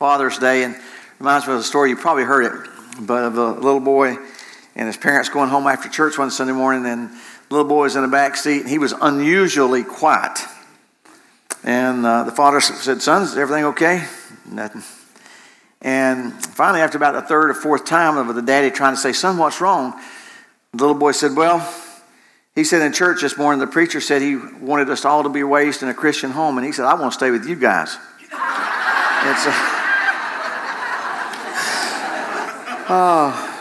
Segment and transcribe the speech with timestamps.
[0.00, 0.74] Father's Day, and
[1.18, 1.90] reminds me of a story.
[1.90, 2.70] You probably heard it,
[3.02, 4.16] but of a little boy
[4.74, 7.96] and his parents going home after church one Sunday morning, and the little boy was
[7.96, 10.38] in the back seat, and he was unusually quiet.
[11.64, 14.06] And uh, the father said, "Son, is everything okay?"
[14.50, 14.82] Nothing.
[15.82, 19.12] And finally, after about the third or fourth time of the daddy trying to say,
[19.12, 20.00] "Son, what's wrong?"
[20.72, 21.58] The little boy said, "Well."
[22.54, 25.42] He said in church this morning, the preacher said he wanted us all to be
[25.42, 27.96] raised in a Christian home, and he said, I want to stay with you guys.
[28.28, 29.69] it's a,
[32.90, 33.56] oh.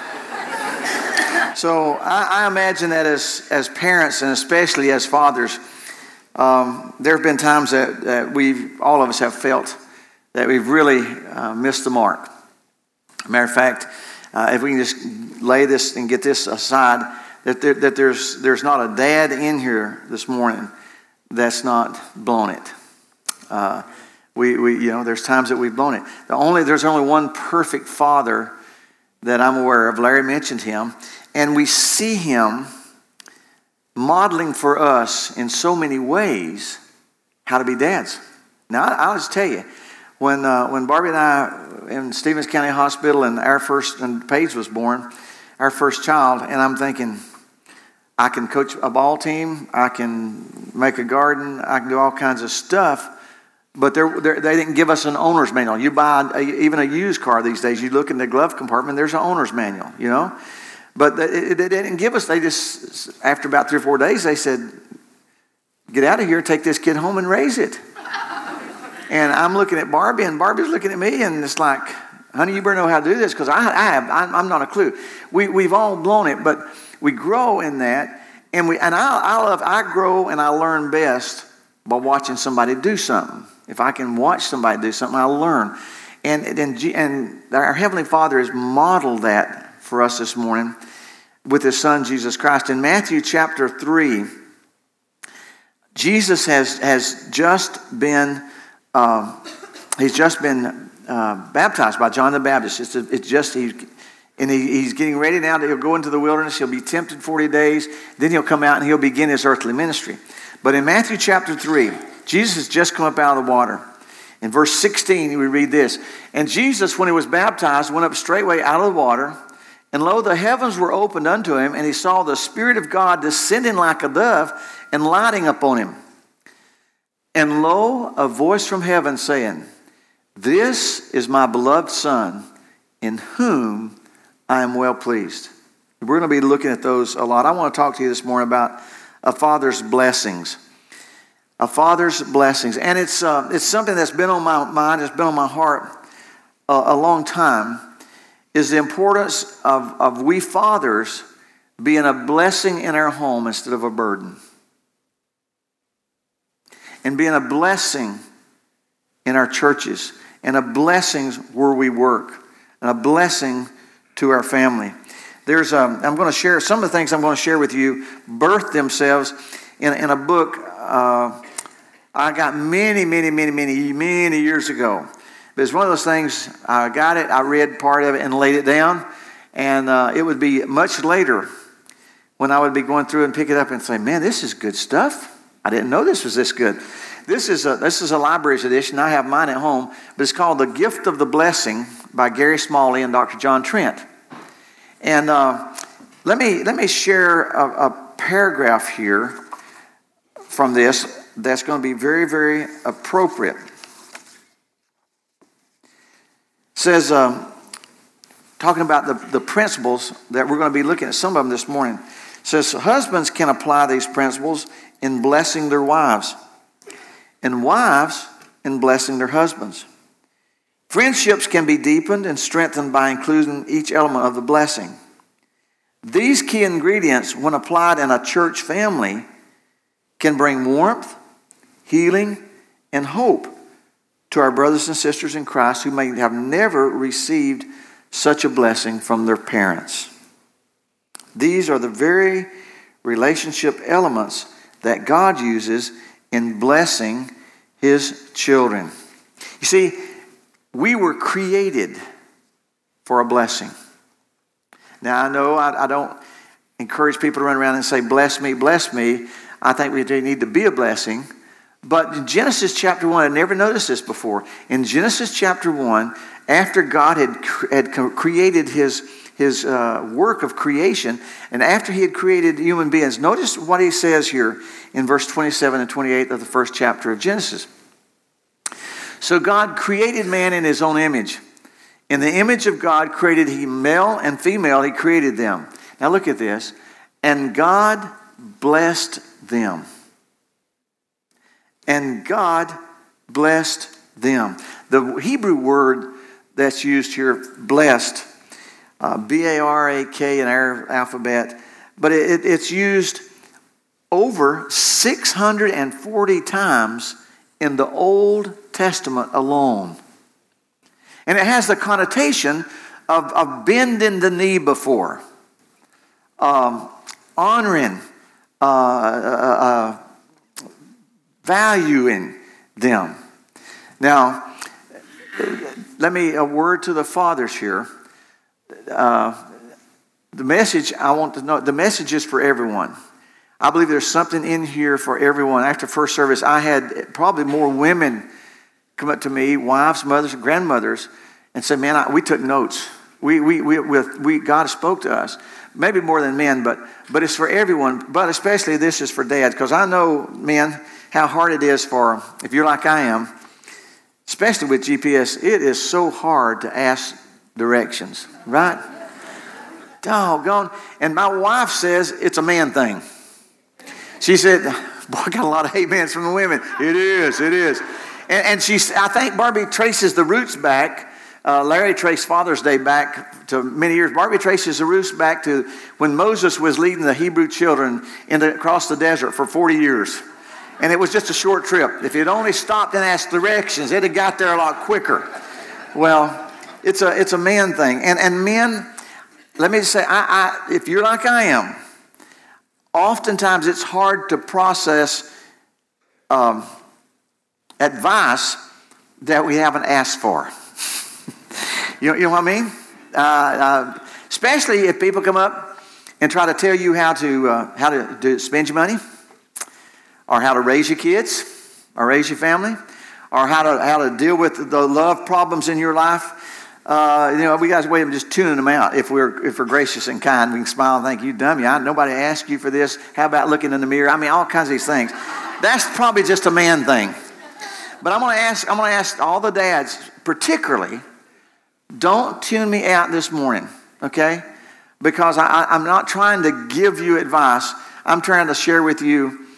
[1.55, 5.59] So I, I, imagine that as, as parents and especially as fathers,
[6.35, 9.75] um, there have been times that, that we all of us have felt
[10.33, 12.29] that we've really uh, missed the mark.
[13.27, 13.87] Matter of fact,
[14.33, 17.01] uh, if we can just lay this and get this aside,
[17.43, 20.69] that, there, that there's, there's not a dad in here this morning
[21.29, 22.73] that's not blown it.
[23.49, 23.83] Uh,
[24.33, 26.03] we, we, you know, there's times that we've blown it.
[26.27, 28.53] The only, there's only one perfect father
[29.23, 29.99] that I'm aware of.
[29.99, 30.93] Larry mentioned him.
[31.35, 32.65] And we see him
[33.95, 36.79] modeling for us in so many ways
[37.45, 38.19] how to be dads.
[38.69, 39.63] Now, I'll just tell you,
[40.19, 44.53] when, uh, when Barbie and I in Stevens County Hospital and our first, and Paige
[44.53, 45.11] was born,
[45.59, 47.17] our first child, and I'm thinking,
[48.17, 52.11] I can coach a ball team, I can make a garden, I can do all
[52.11, 53.18] kinds of stuff.
[53.75, 55.77] But they're, they're, they did not give us an owner's manual.
[55.77, 58.95] You buy a, even a used car these days, you look in the glove compartment,
[58.95, 60.35] there's an owner's manual, you know?
[60.95, 64.35] But they, they didn't give us, they just, after about three or four days, they
[64.35, 64.71] said,
[65.91, 67.79] get out of here, take this kid home and raise it.
[69.09, 71.87] and I'm looking at Barbie, and Barbie's looking at me, and it's like,
[72.33, 74.67] honey, you better know how to do this because I, I have, I'm not a
[74.67, 74.97] clue.
[75.31, 76.59] We, we've all blown it, but
[77.01, 78.19] we grow in that,
[78.53, 81.45] and we and I, I love I grow and I learn best
[81.85, 83.45] by watching somebody do something.
[83.69, 85.77] If I can watch somebody do something, I learn.
[86.23, 90.75] And and, and our heavenly Father has modeled that for us this morning
[91.45, 94.25] with His Son Jesus Christ in Matthew chapter three.
[95.93, 98.43] Jesus has has just been
[98.93, 99.39] uh,
[99.99, 102.79] he's just been uh, baptized by John the Baptist.
[102.79, 103.71] It's, a, it's just he
[104.39, 105.57] and he, he's getting ready now.
[105.59, 106.57] That he'll go into the wilderness.
[106.57, 107.87] He'll be tempted 40 days.
[108.17, 110.17] Then he'll come out and he'll begin his earthly ministry.
[110.63, 111.91] But in Matthew chapter 3,
[112.29, 113.81] Jesus has just come up out of the water.
[114.39, 115.97] In verse 16, we read this
[116.31, 119.35] And Jesus, when he was baptized, went up straightway out of the water.
[119.91, 123.23] And lo, the heavens were opened unto him, and he saw the Spirit of God
[123.23, 124.51] descending like a dove
[124.91, 125.95] and lighting upon him.
[127.33, 129.63] And lo, a voice from heaven saying,
[130.35, 132.43] This is my beloved Son,
[133.01, 133.99] in whom
[134.47, 135.49] I am well pleased.
[135.99, 137.47] We're going to be looking at those a lot.
[137.47, 138.79] I want to talk to you this morning about
[139.23, 140.57] a father's blessings.
[141.59, 142.77] A father's blessings.
[142.77, 145.89] And it's, uh, it's something that's been on my mind, it's been on my heart
[146.69, 147.79] a, a long time,
[148.53, 151.23] is the importance of, of we fathers
[151.81, 154.37] being a blessing in our home instead of a burden.
[157.03, 158.19] And being a blessing
[159.25, 162.43] in our churches, and a blessing where we work,
[162.81, 163.67] and a blessing
[164.15, 164.91] to our family.
[165.45, 167.73] There's, um, I'm going to share some of the things I'm going to share with
[167.73, 169.33] you, birth themselves
[169.79, 171.41] in, in a book uh,
[172.13, 175.07] I got many, many, many, many, many years ago.
[175.55, 178.33] But it's one of those things, I got it, I read part of it and
[178.33, 179.05] laid it down,
[179.53, 181.49] and uh, it would be much later
[182.37, 184.53] when I would be going through and pick it up and say, man, this is
[184.53, 185.37] good stuff.
[185.63, 186.79] I didn't know this was this good.
[187.27, 188.97] This is a, this is a library's edition.
[188.97, 192.57] I have mine at home, but it's called The Gift of the Blessing by Gary
[192.57, 193.37] Smalley and Dr.
[193.37, 194.03] John Trent.
[195.01, 195.75] And uh,
[196.23, 199.45] let, me, let me share a, a paragraph here
[200.41, 203.55] from this that's going to be very, very appropriate.
[205.83, 205.89] It
[206.75, 207.51] says, um,
[208.57, 211.49] talking about the, the principles that we're going to be looking at some of them
[211.49, 211.95] this morning.
[211.95, 214.67] It says, husbands can apply these principles
[215.01, 216.35] in blessing their wives,
[217.41, 218.27] and wives
[218.63, 219.85] in blessing their husbands.
[220.89, 224.95] Friendships can be deepened and strengthened by including each element of the blessing.
[226.03, 229.25] These key ingredients, when applied in a church family,
[230.17, 231.15] can bring warmth,
[231.89, 232.37] healing,
[232.93, 233.47] and hope
[234.31, 237.65] to our brothers and sisters in Christ who may have never received
[238.11, 240.13] such a blessing from their parents.
[241.35, 242.45] These are the very
[243.03, 244.45] relationship elements
[244.81, 245.91] that God uses
[246.31, 247.31] in blessing
[247.81, 248.91] his children.
[249.61, 249.91] You see,
[250.73, 251.97] we were created
[253.05, 253.71] for a blessing.
[255.01, 256.15] Now, I know I, I, don't
[256.77, 259.27] encourage people to run around and say, Bless me, bless me.
[259.61, 261.25] I think we need to be a blessing,
[261.83, 264.43] But in Genesis chapter 1, I never noticed this before.
[264.67, 266.13] In Genesis chapter 1,
[266.47, 267.37] after God had,
[267.71, 271.19] had created his, his uh, work of creation,
[271.51, 274.61] and after he had created human beings, notice what he says here
[274.93, 277.67] in verse 27 and 28 of the first chapter of Genesis.
[279.21, 281.39] So God created man in his own image.
[282.09, 285.67] In the image of God created he male and female, he created them.
[285.99, 286.73] Now look at this.
[287.21, 289.85] And God blessed them.
[291.89, 292.71] And God
[293.27, 294.57] blessed them.
[294.91, 296.13] The Hebrew word
[296.53, 298.23] that's used here, blessed,
[299.01, 301.59] uh, B A R A K in our alphabet,
[301.97, 303.21] but it, it's used
[304.11, 307.15] over 640 times
[307.59, 309.95] in the Old Testament alone.
[311.25, 312.65] And it has the connotation
[313.07, 315.23] of, of bending the knee before,
[316.37, 316.87] um,
[317.35, 317.99] honoring,
[318.61, 319.97] uh, uh, uh,
[321.49, 322.35] valuing
[322.77, 323.15] them.
[323.99, 324.55] Now,
[325.97, 327.87] let me, a word to the fathers here.
[328.87, 329.33] Uh,
[330.31, 332.95] the message I want to know, the message is for everyone.
[333.59, 335.63] I believe there's something in here for everyone.
[335.63, 338.29] After first service, I had probably more women
[338.95, 341.09] come up to me, wives, mothers, and grandmothers,
[341.55, 342.87] and say, Man, I, we took notes.
[343.21, 345.39] We, we, we, with, we, God spoke to us.
[345.73, 346.77] Maybe more than men, but,
[347.09, 348.11] but it's for everyone.
[348.11, 350.79] But especially this is for dads, because I know, men,
[351.11, 353.27] how hard it is for, if you're like I am,
[354.27, 357.15] especially with GPS, it is so hard to ask
[357.57, 358.79] directions, right?
[360.01, 360.69] Doggone.
[361.01, 363.01] And my wife says it's a man thing.
[364.19, 364.63] She said,
[365.09, 366.61] Boy, I got a lot of amens from the women.
[366.79, 367.79] It is, it is.
[368.29, 371.11] And, and she, I think Barbie traces the roots back.
[371.43, 374.11] Uh, Larry traced Father's Day back to many years.
[374.11, 375.63] Barbie traces the roots back to
[375.97, 380.21] when Moses was leading the Hebrew children the, across the desert for 40 years.
[380.81, 382.03] And it was just a short trip.
[382.03, 385.27] If he'd only stopped and asked directions, it'd have got there a lot quicker.
[385.93, 386.51] Well,
[386.83, 388.01] it's a, it's a man thing.
[388.03, 388.89] And, and men,
[389.57, 391.75] let me just say, I, I, if you're like I am,
[392.93, 395.35] oftentimes it's hard to process
[396.29, 396.63] um,
[397.79, 398.55] advice
[399.23, 400.49] that we haven't asked for.
[402.01, 402.71] you, know, you know what I mean?
[403.13, 403.99] Uh, uh,
[404.29, 405.77] especially if people come up
[406.21, 408.95] and try to tell you how to, uh, how to do, spend your money,
[410.29, 411.43] or how to raise your kids,
[411.95, 412.75] or raise your family,
[413.31, 416.45] or how to, how to deal with the love problems in your life.
[416.85, 418.95] Uh, you know, we guys wait just tuning them out.
[418.95, 421.65] If we're if we're gracious and kind, we can smile and think, "You dummy!
[421.65, 422.97] I, nobody asked you for this.
[423.15, 424.09] How about looking in the mirror?
[424.09, 425.11] I mean, all kinds of these things.
[425.61, 427.13] That's probably just a man thing.
[428.01, 428.69] But I'm going to ask.
[428.69, 430.99] I'm going to ask all the dads, particularly,
[431.95, 433.67] don't tune me out this morning,
[434.01, 434.41] okay?
[435.01, 437.71] Because I, I'm not trying to give you advice.
[438.05, 439.48] I'm trying to share with you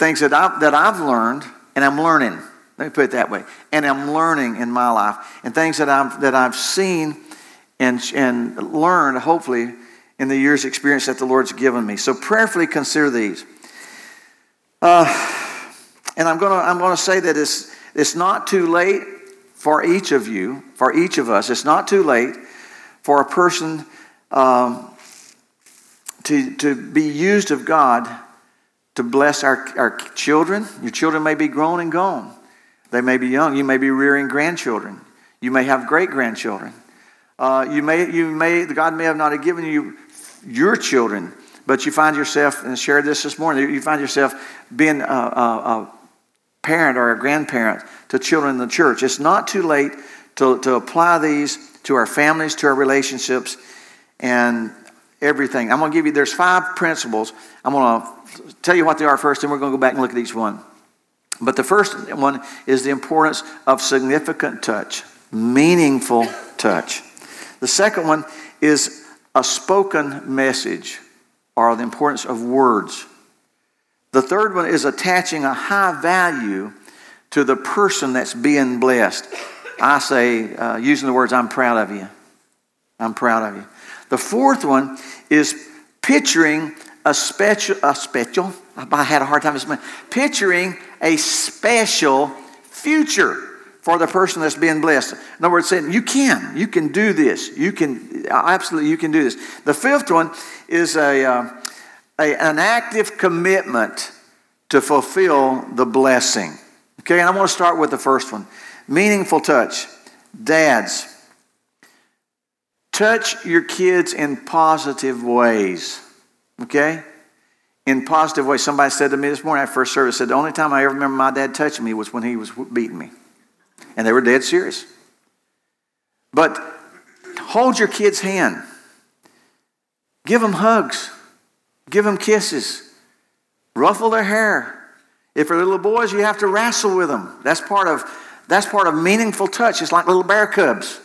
[0.00, 1.44] things that I've, that I've learned
[1.76, 2.36] and I'm learning.
[2.78, 3.44] Let me put it that way.
[3.70, 7.18] And I'm learning in my life and things that I've, that I've seen
[7.78, 9.74] and, and learned, hopefully,
[10.18, 11.96] in the years' experience that the Lord's given me.
[11.96, 13.44] So prayerfully consider these.
[14.82, 15.04] Uh,
[16.16, 19.02] and I'm going to I'm gonna say that it's, it's not too late
[19.54, 21.50] for each of you, for each of us.
[21.50, 22.34] It's not too late
[23.02, 23.84] for a person
[24.30, 24.90] um,
[26.24, 28.08] to, to be used of God
[29.00, 30.66] to bless our, our children.
[30.82, 32.34] Your children may be grown and gone.
[32.90, 33.56] They may be young.
[33.56, 35.00] You may be rearing grandchildren.
[35.40, 36.74] You may have great grandchildren.
[37.38, 39.96] Uh, you may, you may, God may have not given you
[40.46, 41.32] your children,
[41.66, 44.34] but you find yourself, and I shared this this morning, you find yourself
[44.74, 45.92] being a, a, a
[46.60, 49.02] parent or a grandparent to children in the church.
[49.02, 49.92] It's not too late
[50.36, 53.56] to, to apply these to our families, to our relationships,
[54.18, 54.70] and
[55.22, 55.72] everything.
[55.72, 57.32] I'm going to give you, there's five principles.
[57.64, 59.92] I'm going to tell you what they are first, and we're going to go back
[59.92, 60.60] and look at each one.
[61.40, 65.02] But the first one is the importance of significant touch,
[65.32, 66.26] meaningful
[66.56, 67.02] touch.
[67.60, 68.24] The second one
[68.60, 70.98] is a spoken message,
[71.56, 73.06] or the importance of words.
[74.12, 76.72] The third one is attaching a high value
[77.30, 79.26] to the person that's being blessed.
[79.80, 82.08] I say, uh, using the words, I'm proud of you.
[82.98, 83.66] I'm proud of you.
[84.10, 84.98] The fourth one
[85.30, 85.68] is
[86.02, 89.58] picturing a special, a special, I had a hard time
[90.10, 92.28] picturing a special
[92.62, 93.34] future
[93.80, 95.12] for the person that's being blessed.
[95.12, 97.56] In other words, saying, you can, you can do this.
[97.56, 99.36] You can, absolutely, you can do this.
[99.64, 100.30] The fifth one
[100.68, 101.50] is a, uh,
[102.18, 104.12] a an active commitment
[104.68, 106.52] to fulfill the blessing.
[107.00, 108.46] Okay, and I want to start with the first one
[108.86, 109.86] meaningful touch.
[110.44, 111.06] Dads,
[112.92, 116.00] touch your kids in positive ways.
[116.62, 117.02] Okay?
[117.86, 118.62] in positive ways.
[118.62, 120.94] Somebody said to me this morning at first service, said, the only time I ever
[120.94, 123.10] remember my dad touching me was when he was beating me.
[123.96, 124.84] And they were dead serious.
[126.32, 126.56] But
[127.38, 128.62] hold your kid's hand.
[130.26, 131.10] Give them hugs.
[131.88, 132.88] Give them kisses.
[133.74, 134.76] Ruffle their hair.
[135.34, 137.40] If they're little boys, you have to wrestle with them.
[137.42, 138.04] That's part of,
[138.46, 139.82] that's part of meaningful touch.
[139.82, 141.00] It's like little bear cubs.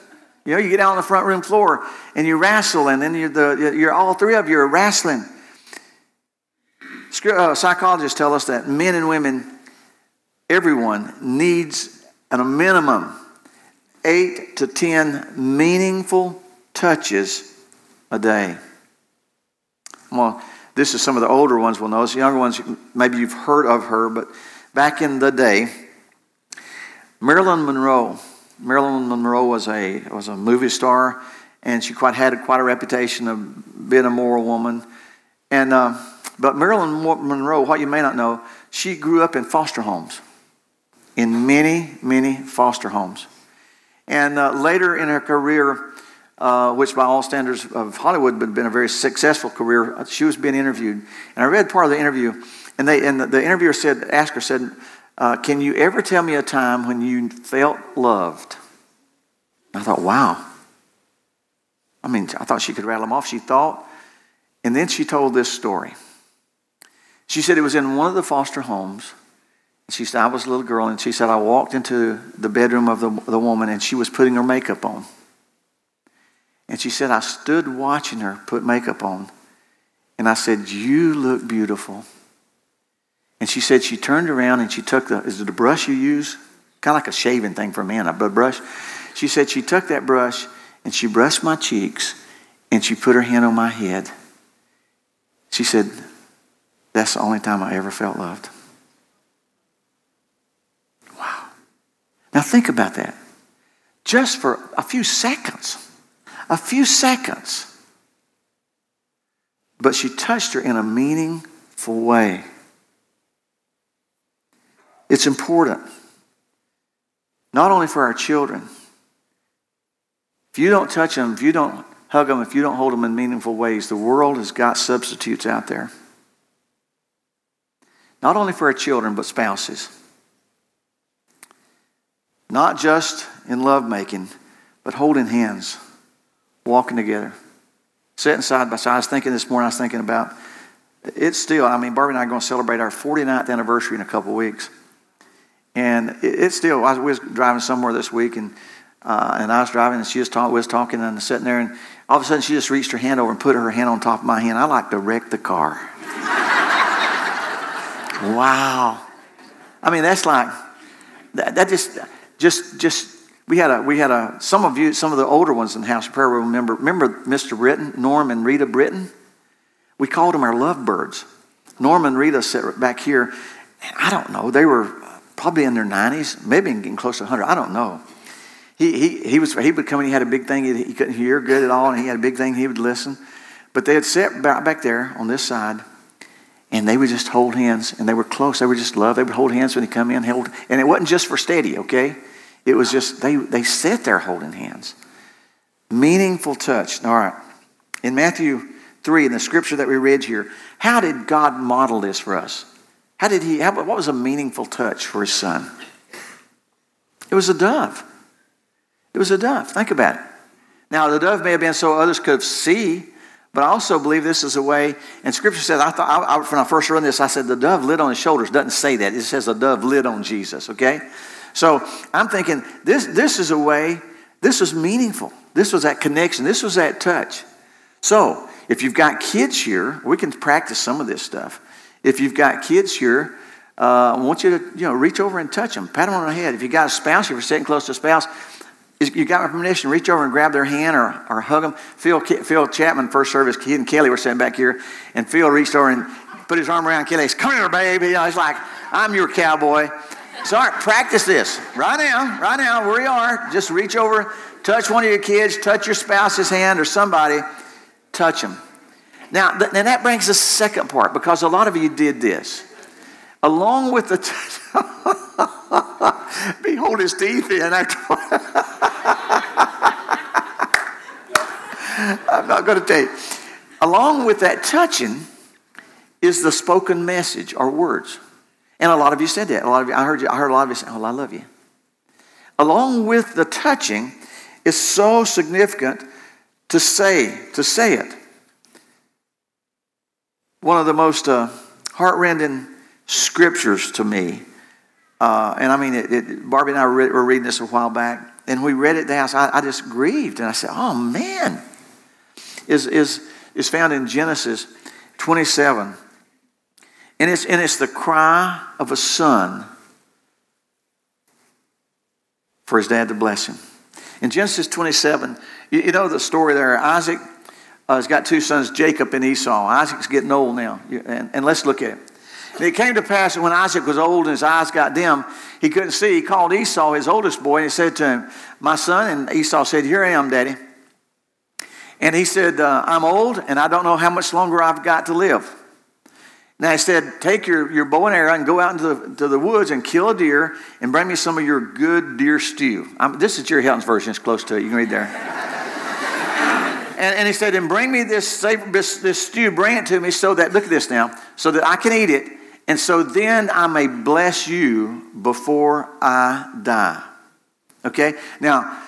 [0.45, 3.15] You know, you get out on the front room floor and you wrestle, and then
[3.15, 5.25] you're, the, you're all three of you are wrestling.
[7.23, 9.59] Uh, psychologists tell us that men and women,
[10.49, 13.13] everyone, needs at a minimum
[14.03, 16.41] eight to ten meaningful
[16.73, 17.53] touches
[18.11, 18.57] a day.
[20.11, 20.41] Well,
[20.75, 22.05] this is some of the older ones will know.
[22.05, 22.61] The younger ones,
[22.93, 24.27] maybe you've heard of her, but
[24.73, 25.71] back in the day,
[27.21, 28.19] Marilyn Monroe.
[28.59, 31.21] Marilyn Monroe was a was a movie star,
[31.63, 34.83] and she quite had quite a reputation of being a moral woman.
[35.49, 35.97] And uh,
[36.37, 40.21] but Marilyn Monroe, what you may not know, she grew up in foster homes,
[41.15, 43.27] in many many foster homes,
[44.07, 45.93] and uh, later in her career,
[46.37, 50.05] uh, which by all standards of Hollywood had been a very successful career.
[50.07, 50.97] She was being interviewed,
[51.35, 52.33] and I read part of the interview,
[52.77, 54.71] and they and the, the interviewer said, asked her, said,
[55.17, 58.57] uh, "Can you ever tell me a time when you felt loved?"
[59.75, 60.41] And I thought, wow.
[62.01, 63.27] I mean, I thought she could rattle them off.
[63.27, 63.85] She thought,
[64.63, 65.95] and then she told this story.
[67.27, 69.13] She said it was in one of the foster homes.
[69.89, 72.89] She said I was a little girl, and she said I walked into the bedroom
[72.89, 75.05] of the, the woman, and she was putting her makeup on.
[76.67, 79.29] And she said, I stood watching her put makeup on.
[80.17, 82.05] And I said, You look beautiful.
[83.39, 85.93] And she said she turned around and she took the, is it a brush you
[85.93, 86.35] use?
[86.81, 88.59] Kind of like a shaving thing for a man, a brush.
[89.13, 90.47] She said she took that brush
[90.83, 92.15] and she brushed my cheeks
[92.71, 94.09] and she put her hand on my head.
[95.51, 95.91] She said,
[96.95, 98.49] That's the only time I ever felt loved.
[101.19, 101.43] Wow.
[102.33, 103.15] Now think about that.
[104.03, 105.85] Just for a few seconds
[106.49, 107.71] a few seconds.
[109.79, 112.43] But she touched her in a meaningful way.
[115.09, 115.81] It's important,
[117.53, 118.63] not only for our children.
[120.51, 123.03] If you don't touch them, if you don't hug them, if you don't hold them
[123.03, 125.91] in meaningful ways, the world has got substitutes out there.
[128.21, 129.89] Not only for our children, but spouses.
[132.49, 134.29] Not just in lovemaking,
[134.83, 135.77] but holding hands
[136.65, 137.33] walking together,
[138.17, 138.93] sitting side by side.
[138.93, 140.33] I was thinking this morning, I was thinking about
[141.15, 144.01] it's still, I mean, Barbie and I are going to celebrate our 49th anniversary in
[144.01, 144.69] a couple weeks.
[145.75, 148.55] And it's still, I was driving somewhere this week and,
[149.01, 152.17] uh, and I was driving and she was, was talking and sitting there and all
[152.17, 154.21] of a sudden she just reached her hand over and put her hand on top
[154.21, 154.57] of my hand.
[154.57, 155.79] I like to wreck the car.
[158.21, 159.05] wow.
[159.81, 160.47] I mean, that's like,
[161.35, 161.97] that, that just,
[162.37, 163.15] just, just
[163.47, 165.81] we had a, we had a, some of you, some of the older ones in
[165.81, 167.57] the House of Prayer will remember, remember Mr.
[167.57, 169.11] Britton, Norm and Rita Britton?
[169.97, 171.25] We called them our lovebirds.
[171.79, 173.33] Norm and Rita sat back here.
[173.97, 174.91] I don't know, they were
[175.35, 177.43] probably in their 90s, maybe getting close to 100.
[177.43, 178.01] I don't know.
[178.77, 180.93] He, he, he, was, he would come and he had a big thing he, he
[180.93, 183.17] couldn't hear good at all, and he had a big thing he would listen.
[183.73, 185.81] But they had sat back there on this side,
[186.71, 188.59] and they would just hold hands, and they were close.
[188.59, 189.15] They were just love.
[189.15, 191.77] They would hold hands when he come in, held, and it wasn't just for steady,
[191.77, 192.15] okay?
[192.65, 194.95] It was just, they, they sat there holding hands.
[195.91, 197.03] Meaningful touch.
[197.05, 197.33] All right.
[198.03, 198.61] In Matthew
[199.03, 202.65] 3, in the scripture that we read here, how did God model this for us?
[203.17, 205.69] How did he, how, what was a meaningful touch for his son?
[207.29, 208.03] It was a dove.
[209.13, 209.71] It was a dove.
[209.71, 210.21] Think about it.
[210.91, 213.05] Now, the dove may have been so others could see,
[213.55, 216.59] but I also believe this is a way, and Scripture says, I thought, I, when
[216.59, 218.51] I first read this, I said, the dove lit on his shoulders.
[218.51, 219.13] doesn't say that.
[219.13, 220.99] It says the dove lit on Jesus, okay?
[221.53, 221.81] So
[222.13, 224.01] I'm thinking this, this is a way,
[224.41, 225.31] this was meaningful.
[225.53, 226.43] This was that connection.
[226.43, 227.43] This was that touch.
[228.01, 231.61] So if you've got kids here, we can practice some of this stuff.
[232.03, 233.35] If you've got kids here,
[233.77, 236.27] uh, I want you to you know reach over and touch them, pat them on
[236.27, 236.53] the head.
[236.53, 238.27] If you got a spouse, if you're sitting close to a spouse,
[238.99, 239.89] you got my permission.
[239.89, 241.73] Reach over and grab their hand or, or hug them.
[241.73, 244.79] Phil, Phil Chapman, first service, he and Kelly were sitting back here,
[245.13, 246.05] and Phil reached over and
[246.47, 247.23] put his arm around Kelly.
[247.23, 248.55] He said, "Come here, baby." You know, he's like,
[248.91, 249.89] "I'm your cowboy."
[250.45, 253.49] So, practice this right now, right now, where you are.
[253.51, 254.31] Just reach over,
[254.63, 257.39] touch one of your kids, touch your spouse's hand or somebody,
[258.11, 258.55] touch them.
[259.31, 262.63] Now, th- now that brings the second part because a lot of you did this.
[263.41, 265.45] Along with the, t-
[266.63, 267.73] behold his teeth in.
[272.29, 273.09] I'm not going to tell you.
[273.81, 275.27] Along with that touching
[276.21, 278.19] is the spoken message or words.
[278.79, 279.63] And a lot of you said that.
[279.63, 281.03] A lot of you, I heard you, I heard a lot of you say, Oh,
[281.03, 281.43] I love you.
[282.57, 284.11] Along with the touching
[284.63, 286.03] is so significant
[286.69, 288.13] to say, to say it.
[290.61, 291.49] One of the most uh,
[291.93, 292.67] heartrending
[293.05, 294.41] scriptures to me,
[295.19, 297.89] uh, and I mean, it, it, Barbie and I were, were, reading this a while
[297.89, 300.93] back, and we read it down, so I, I just grieved, and I said, oh
[300.93, 301.61] man,
[302.67, 303.21] is, is,
[303.53, 304.67] is found in Genesis
[305.17, 305.95] 27.
[307.19, 309.65] And it's, and it's the cry of a son
[312.65, 313.55] for his dad to bless him.
[314.21, 315.37] In Genesis 27,
[315.71, 316.77] you, you know the story there.
[316.77, 317.19] Isaac
[317.87, 319.67] uh, has got two sons, Jacob and Esau.
[319.67, 322.11] Isaac's getting old now, and, and let's look at it.
[322.55, 325.25] And it came to pass that when Isaac was old and his eyes got dim,
[325.59, 326.15] he couldn't see.
[326.15, 329.27] He called Esau, his oldest boy, and he said to him, My son.
[329.29, 330.55] And Esau said, Here I am, Daddy.
[331.99, 335.05] And he said, uh, I'm old and I don't know how much longer I've got
[335.07, 335.49] to live.
[336.59, 339.27] Now he said, Take your, your bow and arrow and go out into the, to
[339.27, 342.87] the woods and kill a deer and bring me some of your good deer stew.
[342.97, 344.63] I'm, this is Jerry Helton's version, it's close to it.
[344.63, 345.03] You can read there.
[346.97, 350.11] and, and, he said, And bring me this, this, this stew, bring it to me
[350.11, 352.31] so that, look at this now, so that I can eat it.
[352.67, 357.03] And so then I may bless you before I die.
[357.83, 358.13] Okay?
[358.39, 358.81] Now,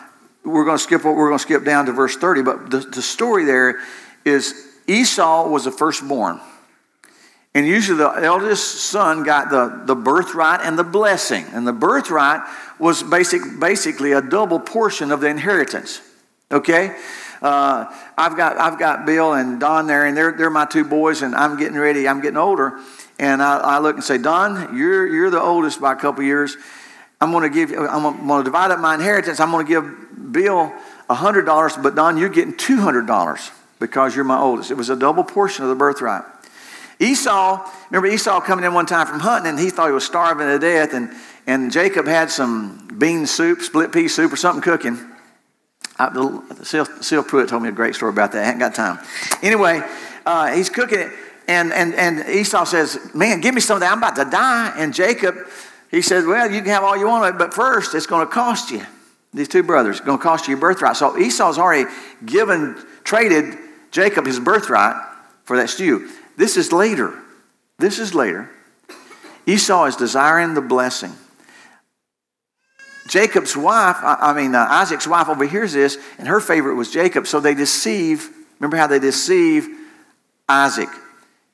[0.43, 3.01] we're going to skip we're going to skip down to verse 30, but the, the
[3.01, 3.79] story there
[4.25, 6.39] is Esau was the firstborn.
[7.53, 11.45] And usually the eldest son got the, the birthright and the blessing.
[11.53, 12.41] And the birthright
[12.79, 16.01] was basic, basically a double portion of the inheritance.
[16.51, 16.95] Okay?
[17.41, 17.85] Uh,
[18.17, 21.35] I've, got, I've got Bill and Don there, and they're, they're my two boys, and
[21.35, 22.79] I'm getting ready, I'm getting older.
[23.19, 26.55] And I, I look and say, Don, you're, you're the oldest by a couple years.
[27.19, 29.39] I'm going to give I'm going to divide up my inheritance.
[29.39, 30.71] I'm going to give Bill
[31.09, 34.69] $100, but Don, you're getting $200 because you're my oldest.
[34.69, 36.23] It was a double portion of the birthright.
[36.99, 40.47] Esau, remember Esau coming in one time from hunting and he thought he was starving
[40.47, 41.11] to death and,
[41.45, 44.97] and Jacob had some bean soup, split pea soup or something cooking.
[45.99, 46.09] I,
[46.63, 48.43] Seal, Pruitt told me a great story about that.
[48.43, 48.99] I haven't got time.
[49.41, 49.81] Anyway,
[50.25, 51.11] uh, he's cooking it
[51.47, 53.91] and, and, and Esau says, man, give me some of that.
[53.91, 54.73] I'm about to die.
[54.75, 55.35] And Jacob,
[55.89, 58.71] he says, well, you can have all you want, but first it's going to cost
[58.71, 58.85] you.
[59.33, 60.97] These two brothers, going to cost you your birthright.
[60.97, 61.89] So Esau's already
[62.25, 63.57] given, traded
[63.91, 64.95] Jacob his birthright
[65.43, 66.09] for that stew.
[66.37, 67.17] This is later.
[67.77, 68.49] This is later.
[69.45, 71.13] Esau is desiring the blessing.
[73.07, 77.25] Jacob's wife, I mean, uh, Isaac's wife overhears this, and her favorite was Jacob.
[77.25, 78.29] So they deceive.
[78.59, 79.69] Remember how they deceive
[80.49, 80.89] Isaac?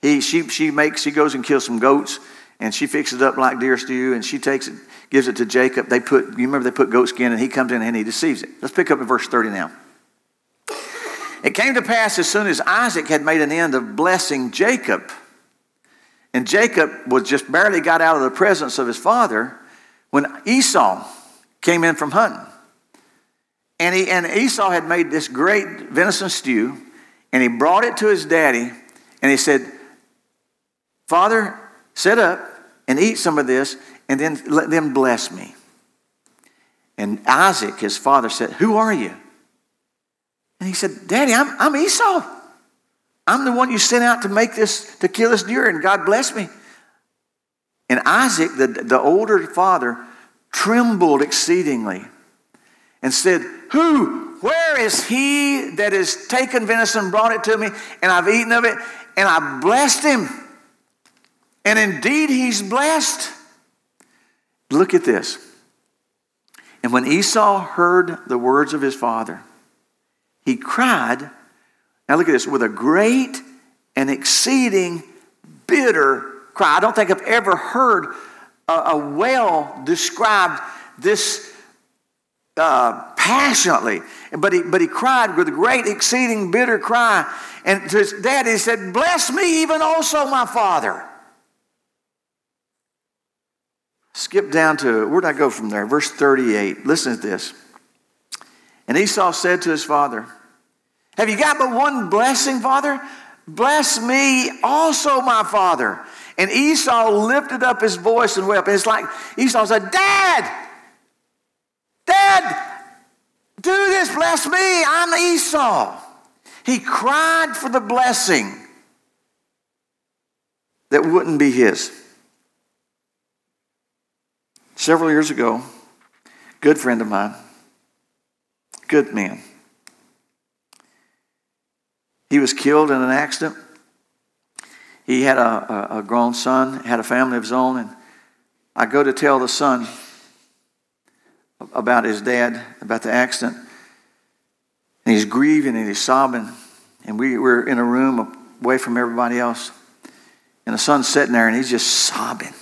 [0.04, 2.20] He, she, she makes, she goes and kills some goats,
[2.60, 4.74] and she fixes it up like deer stew, and she takes it,
[5.10, 5.88] gives it to Jacob.
[5.88, 8.44] They put, you remember they put goat skin, and he comes in and he deceives
[8.44, 8.50] it.
[8.62, 9.72] Let's pick up in verse 30 now.
[11.42, 15.10] It came to pass as soon as Isaac had made an end of blessing Jacob,
[16.34, 19.58] and Jacob was just barely got out of the presence of his father
[20.10, 21.08] when Esau
[21.62, 22.46] came in from hunting.
[23.80, 26.78] And, he, and Esau had made this great venison stew,
[27.32, 28.70] and he brought it to his daddy,
[29.22, 29.66] and he said,
[31.08, 31.58] Father,
[31.94, 32.40] sit up
[32.88, 33.78] and eat some of this,
[34.10, 35.56] and then let them bless me.
[36.98, 39.14] And Isaac, his father, said, Who are you?
[40.60, 42.24] And he said, Daddy, I'm, I'm Esau.
[43.26, 46.06] I'm the one you sent out to make this, to kill this deer, and God
[46.06, 46.50] bless me.
[47.90, 49.98] And Isaac, the, the older father,
[50.52, 52.06] trembled exceedingly
[53.02, 57.68] and said, Who, where is he that has taken venison, brought it to me,
[58.02, 58.78] and I've eaten of it,
[59.16, 60.28] and I blessed him?
[61.66, 63.32] And indeed, he's blessed.
[64.70, 65.38] Look at this.
[66.82, 69.42] And when Esau heard the words of his father,
[70.46, 71.30] he cried,
[72.10, 73.38] now look at this, with a great
[73.96, 75.04] and exceeding
[75.68, 76.22] bitter
[76.54, 76.78] cry.
[76.78, 78.08] I don't think I've ever heard
[78.68, 80.62] a, a well described
[80.98, 81.54] this
[82.58, 84.02] uh, passionately.
[84.32, 87.32] But he, but he cried with a great, exceeding bitter cry.
[87.66, 91.04] And to his dad, he said, Bless me even also, my father.
[94.14, 95.86] Skip down to, where did I go from there?
[95.86, 96.86] Verse 38.
[96.86, 97.54] Listen to this.
[98.88, 100.28] And Esau said to his father,
[101.18, 103.02] Have you got but one blessing, father?
[103.48, 106.00] Bless me also, my father.
[106.38, 108.68] And Esau lifted up his voice and wept.
[108.68, 109.06] And it's like
[109.38, 110.68] Esau said, Dad,
[112.06, 112.84] Dad,
[113.62, 114.84] do this, bless me.
[114.86, 116.00] I'm Esau.
[116.66, 118.54] He cried for the blessing
[120.90, 122.03] that wouldn't be his.
[124.84, 125.64] Several years ago,
[126.60, 127.34] good friend of mine,
[128.90, 129.42] good man.
[132.30, 133.56] He was killed in an accident.
[135.06, 137.92] he had a, a, a grown son, had a family of his own, and
[138.76, 139.88] I go to tell the son
[141.74, 143.56] about his dad, about the accident.
[145.06, 146.50] And he's grieving and he's sobbing.
[147.06, 149.72] And we were in a room away from everybody else.
[150.66, 152.54] And the son's sitting there and he's just sobbing.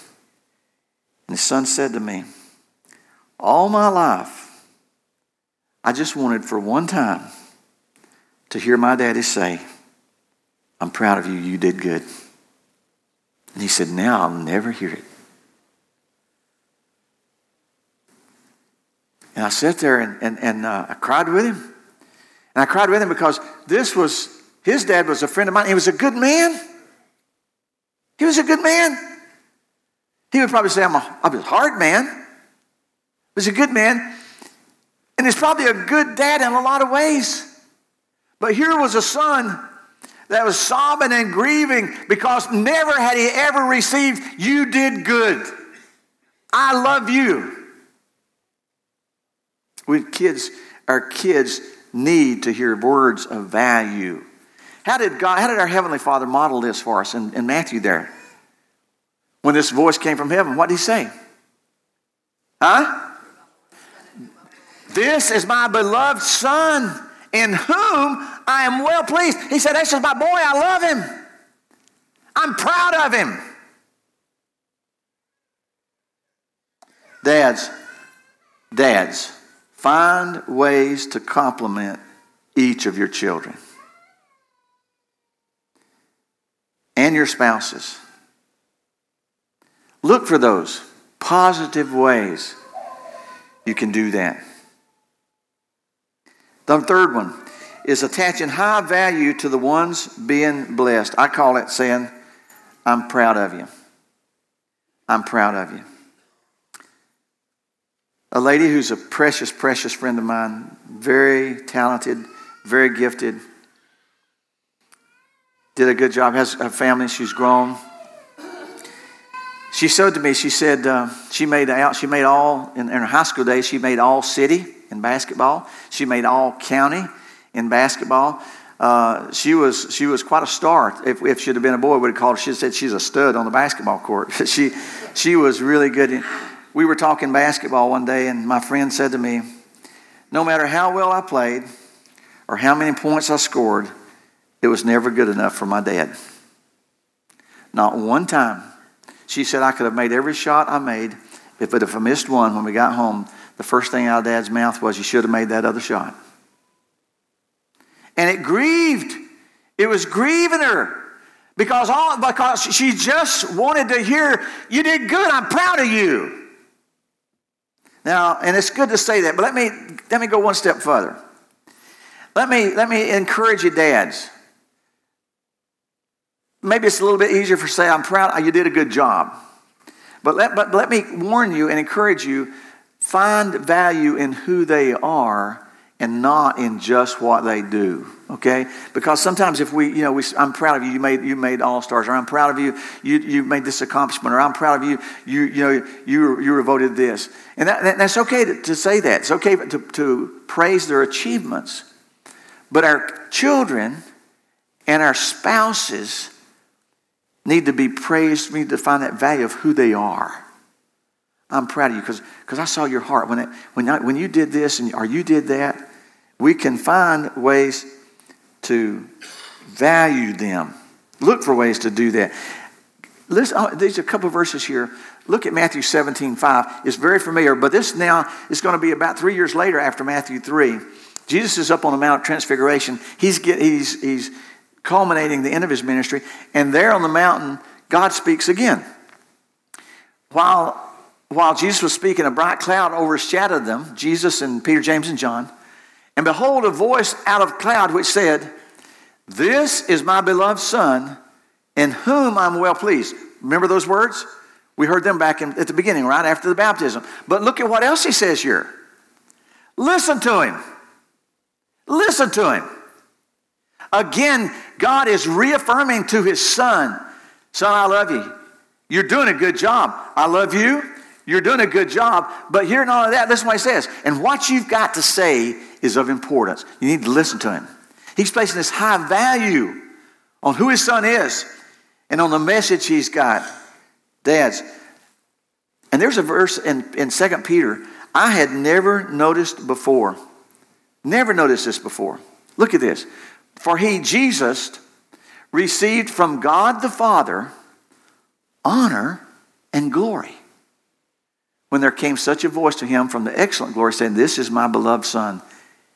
[1.31, 2.25] And the son said to me,
[3.39, 4.65] All my life,
[5.81, 7.21] I just wanted for one time
[8.49, 9.61] to hear my daddy say,
[10.81, 12.01] I'm proud of you, you did good.
[13.53, 15.05] And he said, Now I'll never hear it.
[19.33, 21.55] And I sat there and, and, and uh, I cried with him.
[22.55, 25.67] And I cried with him because this was, his dad was a friend of mine.
[25.67, 26.59] He was a good man.
[28.17, 29.10] He was a good man.
[30.31, 32.05] He would probably say, I'm a, I'm a hard man.
[32.05, 34.15] He was a good man.
[35.17, 37.47] And he's probably a good dad in a lot of ways.
[38.39, 39.67] But here was a son
[40.29, 45.45] that was sobbing and grieving because never had he ever received, You did good.
[46.53, 47.57] I love you.
[49.87, 50.49] We kids,
[50.87, 51.59] our kids
[51.93, 54.23] need to hear words of value.
[54.83, 57.79] How did God, how did our Heavenly Father model this for us in, in Matthew
[57.79, 58.11] there?
[59.41, 61.09] When this voice came from heaven, what did he say?
[62.61, 63.09] Huh?
[64.89, 69.39] This is my beloved Son in whom I am well pleased.
[69.49, 71.25] He said, This is my boy, I love him.
[72.35, 73.39] I'm proud of him.
[77.23, 77.69] Dads,
[78.73, 79.31] dads,
[79.73, 81.99] find ways to compliment
[82.55, 83.55] each of your children
[86.95, 88.00] and your spouses.
[90.03, 90.81] Look for those
[91.19, 92.55] positive ways
[93.65, 94.43] you can do that.
[96.65, 97.33] The third one
[97.85, 101.15] is attaching high value to the ones being blessed.
[101.17, 102.09] I call it saying,
[102.85, 103.67] I'm proud of you.
[105.07, 105.83] I'm proud of you.
[108.31, 112.17] A lady who's a precious, precious friend of mine, very talented,
[112.65, 113.39] very gifted,
[115.75, 117.77] did a good job, has a family, she's grown.
[119.71, 122.97] She showed to me, she said uh, she made out, she made all, in, in
[122.97, 125.67] her high school days, she made all city in basketball.
[125.89, 127.03] She made all county
[127.53, 128.41] in basketball.
[128.79, 130.99] Uh, she was she was quite a star.
[131.05, 132.37] If, if she'd have been a boy, would have called.
[132.37, 134.31] Her, She said she's a stud on the basketball court.
[134.47, 134.71] she
[135.13, 136.23] she was really good.
[136.73, 139.41] We were talking basketball one day, and my friend said to me,
[140.31, 141.63] "No matter how well I played,
[142.47, 143.87] or how many points I scored,
[144.63, 146.17] it was never good enough for my dad.
[147.73, 148.70] Not one time."
[149.31, 151.15] She said I could have made every shot I made.
[151.57, 154.25] If, but if I missed one when we got home, the first thing out of
[154.25, 156.13] dad's mouth was, You should have made that other shot.
[158.17, 159.13] And it grieved.
[159.77, 161.01] It was grieving her
[161.55, 165.31] because, all, because she just wanted to hear, You did good.
[165.31, 166.49] I'm proud of you.
[168.03, 169.69] Now, and it's good to say that, but let me,
[170.09, 171.17] let me go one step further.
[172.35, 174.29] Let me, let me encourage you, dads.
[176.61, 178.91] Maybe it's a little bit easier for say, I'm proud, uh, you did a good
[178.91, 179.35] job.
[180.23, 182.53] But let, but let me warn you and encourage you
[182.99, 185.67] find value in who they are
[185.99, 188.65] and not in just what they do okay?
[188.93, 191.61] Because sometimes if we you know we, i'm proud of you you made you made
[191.61, 194.83] all stars or i'm proud of you you you made this accomplishment or i'm proud
[194.83, 197.29] of you you you know you you were voted this.
[197.57, 199.21] And that, that's okay to, to say that.
[199.21, 201.83] It's okay to, to praise their achievements.
[202.71, 203.97] But our children
[204.87, 206.30] and our spouses
[207.45, 210.45] need to be praised we need to find that value of who they are
[211.51, 212.01] I'm proud of you
[212.41, 213.27] because I saw your heart.
[213.27, 215.89] When, it, when, I, when you did this and or you did that,
[216.39, 217.85] we can find ways
[218.63, 219.07] to
[219.67, 220.73] value them.
[221.19, 222.31] Look for ways to do that.
[223.27, 224.89] Listen, oh, there's a couple verses here.
[225.27, 226.65] Look at Matthew 17, 5.
[226.85, 230.03] It's very familiar, but this now is going to be about three years later after
[230.03, 230.79] Matthew 3.
[231.27, 232.99] Jesus is up on the Mount Transfiguration.
[233.17, 234.31] He's, get, he's, he's
[234.83, 236.21] culminating the end of his ministry,
[236.53, 238.83] and there on the mountain, God speaks again.
[240.31, 240.91] While
[241.31, 245.49] while Jesus was speaking, a bright cloud overshadowed them, Jesus and Peter, James, and John.
[246.17, 248.51] And behold, a voice out of cloud which said,
[249.27, 251.17] This is my beloved Son,
[251.77, 253.15] in whom I'm well pleased.
[253.41, 254.25] Remember those words?
[254.75, 257.05] We heard them back in, at the beginning, right after the baptism.
[257.29, 258.69] But look at what else he says here.
[259.77, 260.61] Listen to him.
[261.87, 262.69] Listen to him.
[263.91, 266.99] Again, God is reaffirming to his son,
[267.51, 268.31] Son, I love you.
[268.89, 269.93] You're doing a good job.
[270.15, 270.83] I love you.
[271.25, 273.87] You're doing a good job, but hearing all of that, listen what he says.
[274.03, 276.65] And what you've got to say is of importance.
[276.79, 277.67] You need to listen to him.
[278.17, 279.81] He's placing this high value
[280.43, 281.45] on who his son is.
[282.09, 283.49] and on the message he's got.
[284.23, 284.61] Dads.
[285.91, 287.81] And there's a verse in, in 2 Peter
[288.13, 290.17] I had never noticed before.
[291.03, 292.19] Never noticed this before.
[292.57, 293.05] Look at this.
[293.57, 294.79] For he, Jesus,
[295.51, 297.51] received from God the Father
[298.63, 299.25] honor
[299.73, 300.35] and glory.
[301.69, 304.51] When there came such a voice to him from the excellent glory, saying, This is
[304.51, 305.41] my beloved Son,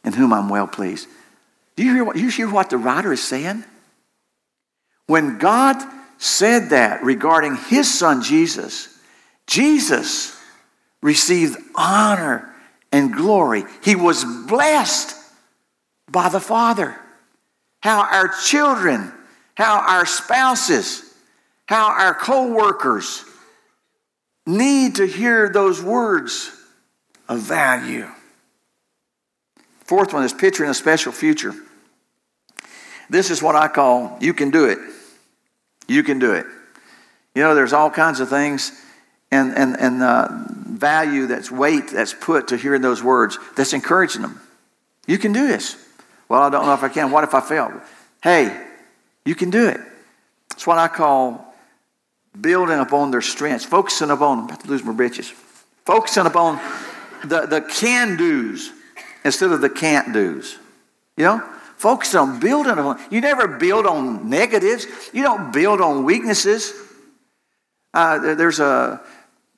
[0.04, 1.08] in whom I'm well pleased.
[1.76, 3.66] Do you hear what, you hear what the writer is saying?
[5.08, 5.78] When God
[6.18, 8.98] said that regarding his son Jesus,
[9.48, 10.40] Jesus
[11.02, 12.54] received honor
[12.92, 13.66] and glory.
[13.84, 15.16] He was blessed
[16.10, 17.00] by the Father.
[17.86, 19.14] How our children,
[19.54, 21.04] how our spouses,
[21.68, 23.24] how our co workers
[24.48, 26.50] need to hear those words
[27.30, 28.08] of value.
[29.82, 31.54] Fourth one is picturing a special future.
[33.12, 34.80] This is what I call you can do it.
[35.88, 36.48] You can do it.
[37.36, 38.72] You know, there's all kinds of things
[39.30, 44.24] and, and, and uh, value that's weight that's put to hearing those words that's encouraging
[44.24, 44.42] them.
[45.06, 45.85] You can do this.
[46.28, 47.12] Well, I don't know if I can.
[47.12, 47.82] What if I fail?
[48.24, 48.66] Hey,
[49.26, 49.80] you can do it.
[50.54, 51.54] It's what I call
[52.40, 55.30] building upon their strengths, focusing upon, I'm about to lose my britches,
[55.86, 56.60] focusing upon
[57.24, 58.72] the, the can do's
[59.24, 60.58] instead of the can't do's.
[61.18, 61.50] You know?
[61.78, 63.00] Focus on building upon.
[63.12, 64.88] You never build on negatives.
[65.14, 66.74] You don't build on weaknesses.
[67.94, 69.02] Uh, there's a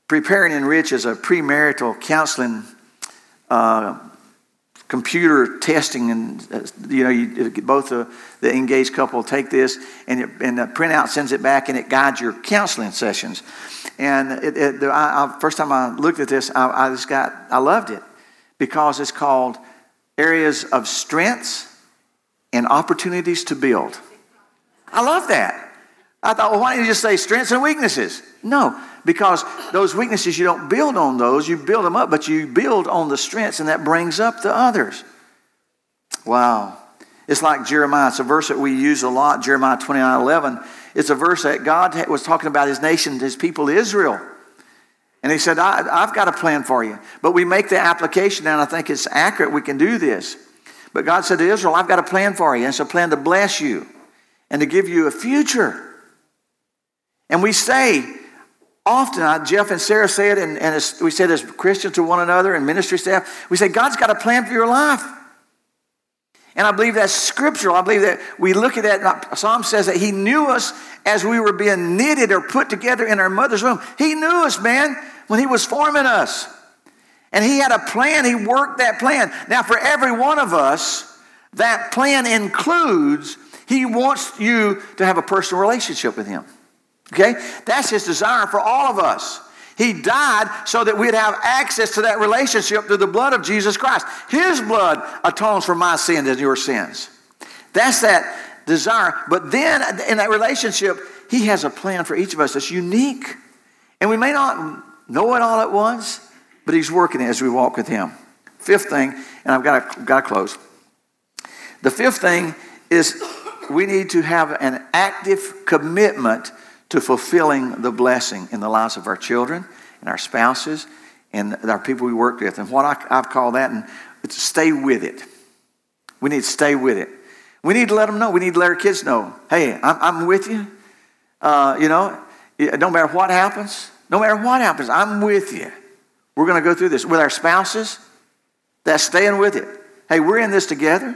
[0.08, 2.64] preparing enrich is a premarital counseling
[3.50, 4.00] uh,
[4.88, 8.08] computer testing and uh, you know you, both the,
[8.40, 11.90] the, engaged couple take this and, it, and the printout sends it back and it
[11.90, 13.44] guides your counseling sessions.
[14.00, 17.10] And it, it, the, I, I, first time i looked at this I, I, just
[17.10, 18.02] got i loved it
[18.58, 19.58] because it's called
[20.18, 21.74] areas of strengths
[22.54, 24.00] and opportunities to build.
[24.88, 25.70] I love that.
[26.24, 28.22] I thought well why don't you just say strengths and weaknesses?
[28.42, 32.46] No because those weaknesses, you don't build on those, you build them up, but you
[32.46, 35.02] build on the strengths, and that brings up the others.
[36.26, 36.78] Wow.
[37.26, 38.10] It's like Jeremiah.
[38.10, 40.60] It's a verse that we use a lot, Jeremiah 29 11.
[40.94, 44.20] It's a verse that God was talking about his nation, his people, Israel.
[45.24, 47.00] And he said, I, have got a plan for you.
[47.22, 49.54] But we make the application, and I think it's accurate.
[49.54, 50.36] We can do this.
[50.92, 52.64] But God said to Israel, I've got a plan for you.
[52.64, 53.88] And it's a plan to bless you
[54.50, 55.82] and to give you a future.
[57.30, 58.18] And we say,
[58.88, 62.04] often, I, Jeff and Sarah say it, and, and as we said as Christians to
[62.04, 65.04] one another and ministry staff, we say, God's got a plan for your life.
[66.56, 67.76] And I believe that's scriptural.
[67.76, 69.38] I believe that we look at that.
[69.38, 70.74] Psalm says that He knew us
[71.06, 73.80] as we were being knitted or put together in our mother's womb.
[73.98, 74.96] He knew us, man,
[75.28, 76.48] when He was forming us.
[77.32, 78.26] And He had a plan.
[78.26, 79.32] He worked that plan.
[79.48, 81.20] Now, for every one of us,
[81.54, 86.44] that plan includes He wants you to have a personal relationship with Him.
[87.14, 87.34] Okay?
[87.66, 89.42] That's his desire for all of us.
[89.78, 93.78] He died so that we'd have access to that relationship through the blood of Jesus
[93.78, 94.08] Christ.
[94.30, 97.10] His blood atones for my sins and your sins.
[97.74, 99.14] That's that desire.
[99.30, 100.98] But then in that relationship,
[101.30, 103.36] he has a plan for each of us that's unique.
[104.02, 106.28] And we may not know it all at once,
[106.66, 108.12] but he's working it as we walk with him.
[108.58, 109.14] Fifth thing,
[109.46, 110.58] and I've got to, got to close.
[111.84, 112.56] The fifth thing
[112.90, 113.24] is
[113.70, 116.52] we need to have an active commitment
[116.90, 119.66] to fulfilling the blessing in the lives of our children
[120.00, 120.88] and our spouses
[121.34, 122.58] and our people we work with.
[122.58, 123.84] And what I, have called that, and
[124.24, 125.24] it's stay with it.
[126.22, 127.10] We need to stay with it.
[127.64, 128.32] We need to let them know.
[128.32, 130.68] We need to let our kids know, hey, I'm, I'm with you.
[131.42, 132.24] Uh, you know,
[132.60, 135.72] no matter what happens, no matter what happens, I'm with you.
[136.36, 138.00] We're going to go through this with our spouses.
[138.84, 139.68] That's staying with it.
[140.08, 141.16] Hey, we're in this together.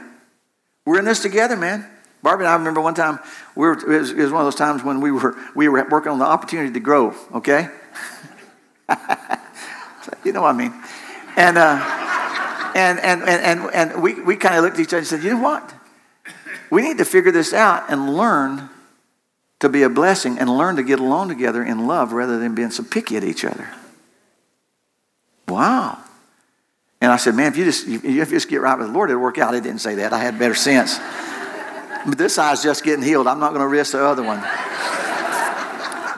[0.86, 1.90] We're in this together, man.
[2.24, 3.20] Barbie and I remember one time,
[3.56, 5.88] we were, it, was, it was one of those times when we were, we were
[5.90, 7.70] working on the opportunity to grow, okay?
[10.24, 10.74] you know what I mean.
[11.36, 15.00] And, uh, and, and, and, and, and we, we kind of looked at each other
[15.00, 15.74] and said, you know what?
[16.70, 18.70] We need to figure this out and learn
[19.60, 22.72] to be a blessing and learn to get along together in love rather than being
[22.72, 23.70] so picky at each other.
[25.48, 26.00] Wow.
[27.02, 29.10] And I said, man, if you just, if you just get right with the Lord,
[29.10, 29.54] it'll work out.
[29.54, 30.14] He didn't say that.
[30.14, 31.00] I had better sense.
[32.06, 33.28] But this eye's just getting healed.
[33.28, 34.40] I'm not going to risk the other one.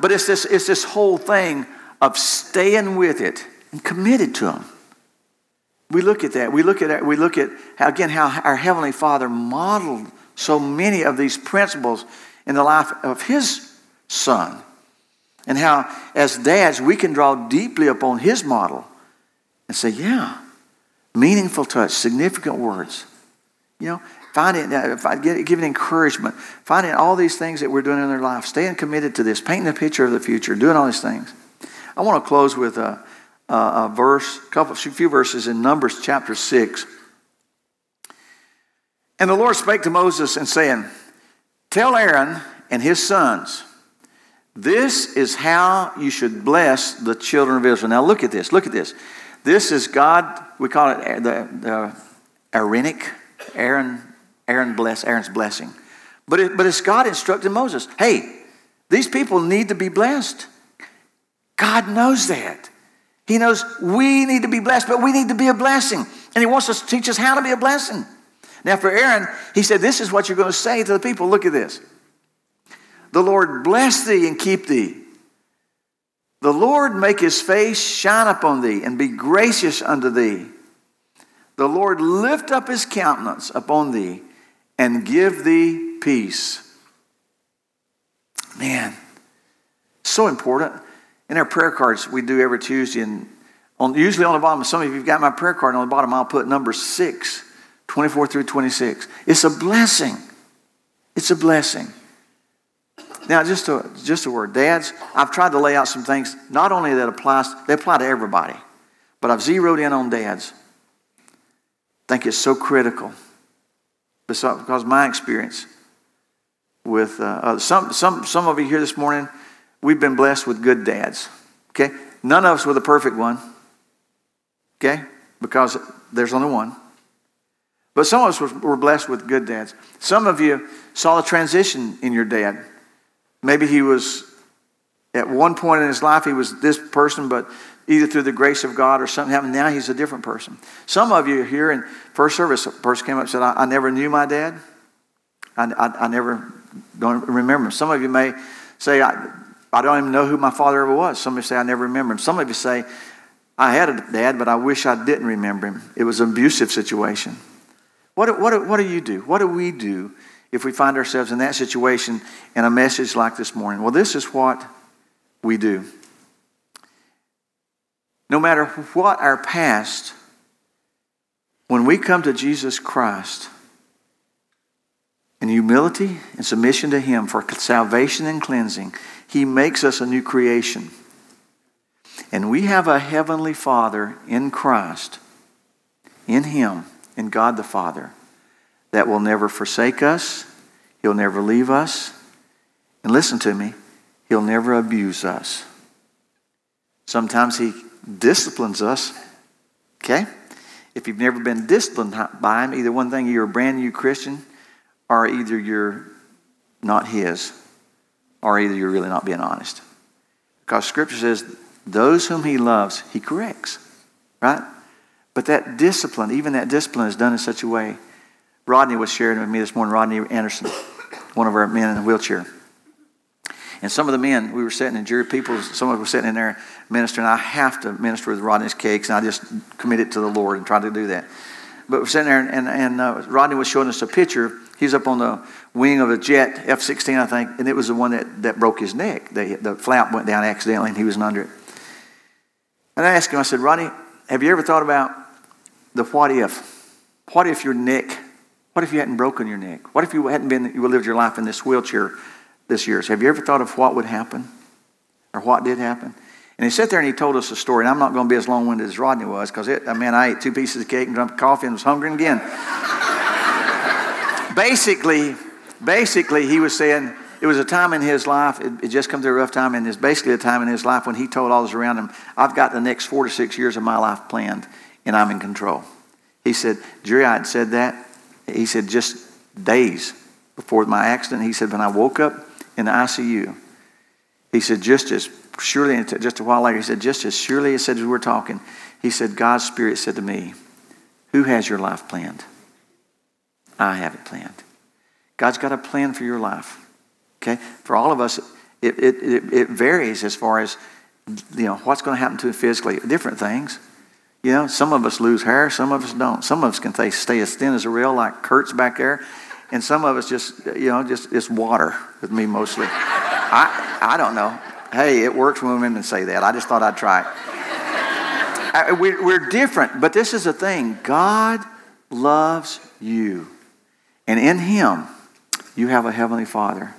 [0.02, 1.65] but it's this, it's this whole thing
[2.02, 4.65] of staying with it and committed to Him.
[5.91, 6.52] We look at that.
[6.52, 7.06] We look at that.
[7.06, 12.06] We look at how, again how our Heavenly Father modeled so many of these principles
[12.46, 13.72] in the life of His
[14.08, 14.62] Son.
[15.46, 18.86] And how, as dads, we can draw deeply upon His model
[19.67, 20.38] and say, yeah,
[21.13, 23.06] meaningful touch, significant words.
[23.80, 24.02] You know,
[24.34, 28.76] finding, uh, giving encouragement, finding all these things that we're doing in their life, staying
[28.76, 31.32] committed to this, painting a picture of the future, doing all these things.
[31.96, 33.04] I want to close with a,
[33.48, 36.86] a, a verse, a couple, a few verses in Numbers chapter 6.
[39.19, 40.86] And the Lord spake to Moses and saying,
[41.69, 42.41] Tell Aaron
[42.72, 43.63] and his sons,
[44.56, 47.89] this is how you should bless the children of Israel.
[47.89, 48.96] Now look at this, look at this.
[49.43, 51.96] This is God, we call it the, the
[52.54, 53.12] Aaronic,
[53.54, 54.12] Aaron,
[54.47, 55.73] Aaron bless, Aaron's blessing.
[56.27, 58.41] But, it, but it's God instructed Moses, hey,
[58.89, 60.47] these people need to be blessed.
[61.56, 62.69] God knows that.
[63.25, 65.99] He knows we need to be blessed, but we need to be a blessing.
[65.99, 68.06] And He wants us to teach us how to be a blessing.
[68.65, 71.29] Now, for Aaron, He said, This is what you're going to say to the people.
[71.29, 71.79] Look at this.
[73.12, 75.03] The Lord bless thee and keep thee.
[76.41, 80.45] The Lord make his face shine upon thee and be gracious unto thee.
[81.56, 84.21] The Lord lift up his countenance upon thee
[84.77, 86.59] and give thee peace.
[88.57, 88.93] Man,
[90.03, 90.73] so important.
[91.29, 93.27] In our prayer cards we do every Tuesday, and
[93.79, 95.91] on, usually on the bottom, some of you have got my prayer card, on the
[95.91, 97.43] bottom I'll put number 6,
[97.88, 99.07] 24 through 26.
[99.25, 100.17] It's a blessing.
[101.15, 101.88] It's a blessing.
[103.29, 104.53] Now, just a, just a word.
[104.53, 108.05] Dads, I've tried to lay out some things, not only that applies, they apply to
[108.05, 108.55] everybody,
[109.21, 110.53] but I've zeroed in on dads.
[111.29, 111.33] I
[112.09, 113.13] think it's so critical
[114.41, 115.65] because my experience
[116.86, 119.30] with uh, some, some, some of you here this morning,
[119.82, 121.30] we've been blessed with good dads.
[121.69, 121.93] Okay?
[122.22, 123.38] None of us with a perfect one.
[124.78, 125.04] Okay?
[125.41, 125.78] Because
[126.12, 126.76] there's only one.
[127.96, 129.76] But some of us were blessed with good dads.
[130.00, 132.65] Some of you saw a transition in your dad.
[133.43, 134.24] Maybe he was,
[135.13, 137.47] at one point in his life, he was this person, but
[137.88, 140.58] either through the grace of God or something happened, now he's a different person.
[140.86, 143.65] Some of you here in first service, a person came up and said, I, I
[143.65, 144.56] never knew my dad.
[145.56, 146.52] I, I, I, never
[146.97, 147.71] don't remember him.
[147.71, 148.34] Some of you may
[148.80, 149.32] say, I,
[149.71, 151.21] I don't even know who my father ever was.
[151.21, 152.17] Some of you say, I never remember him.
[152.17, 152.84] Some of you say,
[153.56, 155.82] I had a dad, but I wish I didn't remember him.
[155.95, 157.38] It was an abusive situation.
[158.15, 159.21] What, what, what do you do?
[159.21, 160.12] What do we do
[160.52, 162.21] if we find ourselves in that situation
[162.56, 163.84] in a message like this morning?
[163.84, 164.65] Well, this is what
[165.43, 165.86] we do.
[168.29, 170.13] No matter what our past,
[171.67, 173.49] when we come to Jesus Christ
[175.41, 178.95] in humility and submission to Him for salvation and cleansing,
[179.27, 180.89] He makes us a new creation.
[182.32, 185.19] And we have a heavenly Father in Christ,
[186.27, 188.12] in Him, in God the Father
[188.91, 190.45] that will never forsake us,
[191.01, 192.13] He'll never leave us.
[193.03, 193.73] And listen to me,
[194.34, 195.63] He'll never abuse us.
[197.06, 197.72] Sometimes He
[198.17, 199.13] disciplines us,
[200.04, 200.26] okay?
[200.96, 204.43] If you've never been disciplined by Him, either one thing, you're a brand new Christian,
[205.08, 206.08] or either you're
[206.82, 207.54] not His,
[208.41, 209.84] or either you're really not being honest.
[210.62, 211.46] Because Scripture says,
[211.86, 213.78] those whom He loves, He corrects,
[214.41, 214.63] right?
[215.36, 217.98] But that discipline, even that discipline, is done in such a way
[218.65, 220.72] Rodney was sharing with me this morning, Rodney Anderson,
[221.36, 222.48] one of our men in a wheelchair.
[223.84, 226.06] And some of the men, we were sitting in jury people, some of us were
[226.06, 226.58] sitting in there
[226.89, 227.28] ministering.
[227.28, 229.43] I have to minister with Rodney's cakes, and I just
[229.78, 231.26] committed to the Lord and tried to do that.
[231.89, 234.58] But we're sitting there, and, and uh, Rodney was showing us a picture.
[234.80, 237.89] He's up on the wing of a jet, F 16, I think, and it was
[237.89, 239.32] the one that, that broke his neck.
[239.32, 241.50] The, the flap went down accidentally, and he was under it.
[242.96, 243.89] And I asked him, I said, Rodney,
[244.30, 245.12] have you ever thought about
[245.93, 246.96] the what if?
[247.34, 248.17] What if your neck
[248.74, 249.93] what if you hadn't broken your neck?
[249.93, 252.13] What if you hadn't been, you lived your life in this wheelchair
[252.67, 253.02] this year?
[253.02, 254.47] So have you ever thought of what would happen
[255.34, 256.13] or what did happen?
[256.58, 257.84] And he sat there and he told us a story.
[257.84, 260.13] And I'm not going to be as long winded as Rodney was because, I mean,
[260.13, 262.38] I ate two pieces of cake and drank coffee and was hungry again.
[264.56, 265.36] basically,
[265.84, 269.21] basically, he was saying it was a time in his life, it, it just come
[269.21, 271.52] through a rough time, and it's basically a time in his life when he told
[271.52, 274.30] all those around him, I've got the next four to six years of my life
[274.30, 274.67] planned
[275.06, 275.84] and I'm in control.
[276.43, 278.08] He said, Jerry, I had said that
[278.47, 279.17] he said, just
[279.62, 280.13] days
[280.56, 282.34] before my accident, he said, when I woke up
[282.77, 283.55] in the ICU,
[284.51, 287.84] he said, just as surely, just a while later, he said, just as surely as
[287.84, 288.59] said as we were talking,
[289.01, 290.53] he said, God's Spirit said to me,
[291.32, 292.43] Who has your life planned?
[293.80, 294.63] I have it planned.
[295.38, 296.86] God's got a plan for your life.
[297.41, 297.61] Okay?
[297.84, 298.39] For all of us,
[298.82, 300.78] it, it, it, it varies as far as
[301.55, 302.99] you know what's going to happen to it physically.
[303.05, 303.80] Different things.
[304.43, 306.43] You know, some of us lose hair, some of us don't.
[306.43, 309.21] Some of us can stay as thin as a rail, like Kurt's back there,
[309.74, 312.86] and some of us just, you know, just it's water with me mostly.
[312.88, 314.51] I, I don't know.
[314.91, 316.43] Hey, it works when women say that.
[316.43, 317.24] I just thought I'd try.
[318.76, 321.59] I, we're, we're different, but this is the thing God
[322.11, 323.47] loves you.
[324.28, 325.07] And in Him,
[325.76, 326.93] you have a Heavenly Father